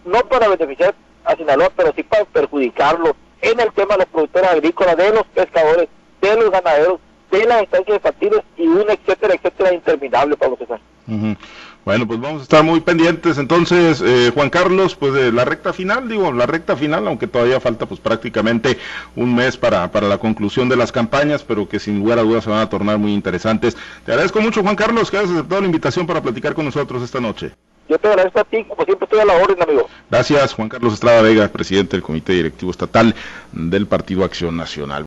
no 0.05 0.19
para 0.21 0.47
beneficiar 0.49 0.93
a 1.23 1.35
Sinaloa, 1.35 1.71
pero 1.75 1.93
sí 1.95 2.03
para 2.03 2.25
perjudicarlo 2.25 3.15
en 3.41 3.59
el 3.59 3.71
tema 3.71 3.93
de 3.95 3.99
los 3.99 4.07
productores 4.07 4.49
agrícolas, 4.49 4.97
de 4.97 5.13
los 5.13 5.25
pescadores, 5.27 5.87
de 6.21 6.35
los 6.35 6.51
ganaderos, 6.51 6.99
de 7.31 7.45
las 7.45 7.63
estancias 7.63 7.97
infantiles 7.97 8.41
y 8.57 8.67
un 8.67 8.89
etcétera, 8.89 9.35
etcétera, 9.35 9.73
interminable, 9.73 10.35
Pablo 10.35 10.57
César. 10.57 10.79
Bueno, 11.91 12.07
pues 12.07 12.21
vamos 12.21 12.39
a 12.39 12.43
estar 12.43 12.63
muy 12.63 12.79
pendientes 12.79 13.37
entonces, 13.37 14.01
eh, 14.01 14.31
Juan 14.33 14.49
Carlos, 14.49 14.95
pues 14.95 15.11
de 15.11 15.29
la 15.33 15.43
recta 15.43 15.73
final, 15.73 16.07
digo, 16.07 16.31
la 16.31 16.45
recta 16.45 16.77
final, 16.77 17.05
aunque 17.05 17.27
todavía 17.27 17.59
falta 17.59 17.85
pues 17.85 17.99
prácticamente 17.99 18.77
un 19.17 19.35
mes 19.35 19.57
para, 19.57 19.91
para 19.91 20.07
la 20.07 20.17
conclusión 20.17 20.69
de 20.69 20.77
las 20.77 20.93
campañas, 20.93 21.43
pero 21.43 21.67
que 21.67 21.79
sin 21.79 21.99
lugar 21.99 22.17
a 22.17 22.21
dudas 22.21 22.45
se 22.45 22.49
van 22.49 22.59
a 22.59 22.69
tornar 22.69 22.97
muy 22.97 23.13
interesantes. 23.13 23.75
Te 24.05 24.13
agradezco 24.13 24.39
mucho, 24.39 24.61
Juan 24.61 24.77
Carlos, 24.77 25.11
que 25.11 25.17
hayas 25.17 25.31
aceptado 25.31 25.59
la 25.59 25.67
invitación 25.67 26.07
para 26.07 26.21
platicar 26.21 26.53
con 26.53 26.63
nosotros 26.63 27.03
esta 27.03 27.19
noche. 27.19 27.51
Yo 27.89 27.99
te 27.99 28.07
agradezco 28.07 28.39
a 28.39 28.45
ti, 28.45 28.63
como 28.63 28.85
siempre 28.85 29.03
estoy 29.03 29.19
a 29.19 29.25
la 29.25 29.33
orden, 29.33 29.61
amigo. 29.61 29.89
Gracias, 30.09 30.53
Juan 30.53 30.69
Carlos 30.69 30.93
Estrada 30.93 31.21
Vega, 31.21 31.49
presidente 31.49 31.97
del 31.97 32.03
Comité 32.03 32.31
Directivo 32.31 32.71
Estatal 32.71 33.13
del 33.51 33.85
Partido 33.85 34.23
Acción 34.23 34.55
Nacional. 34.55 34.99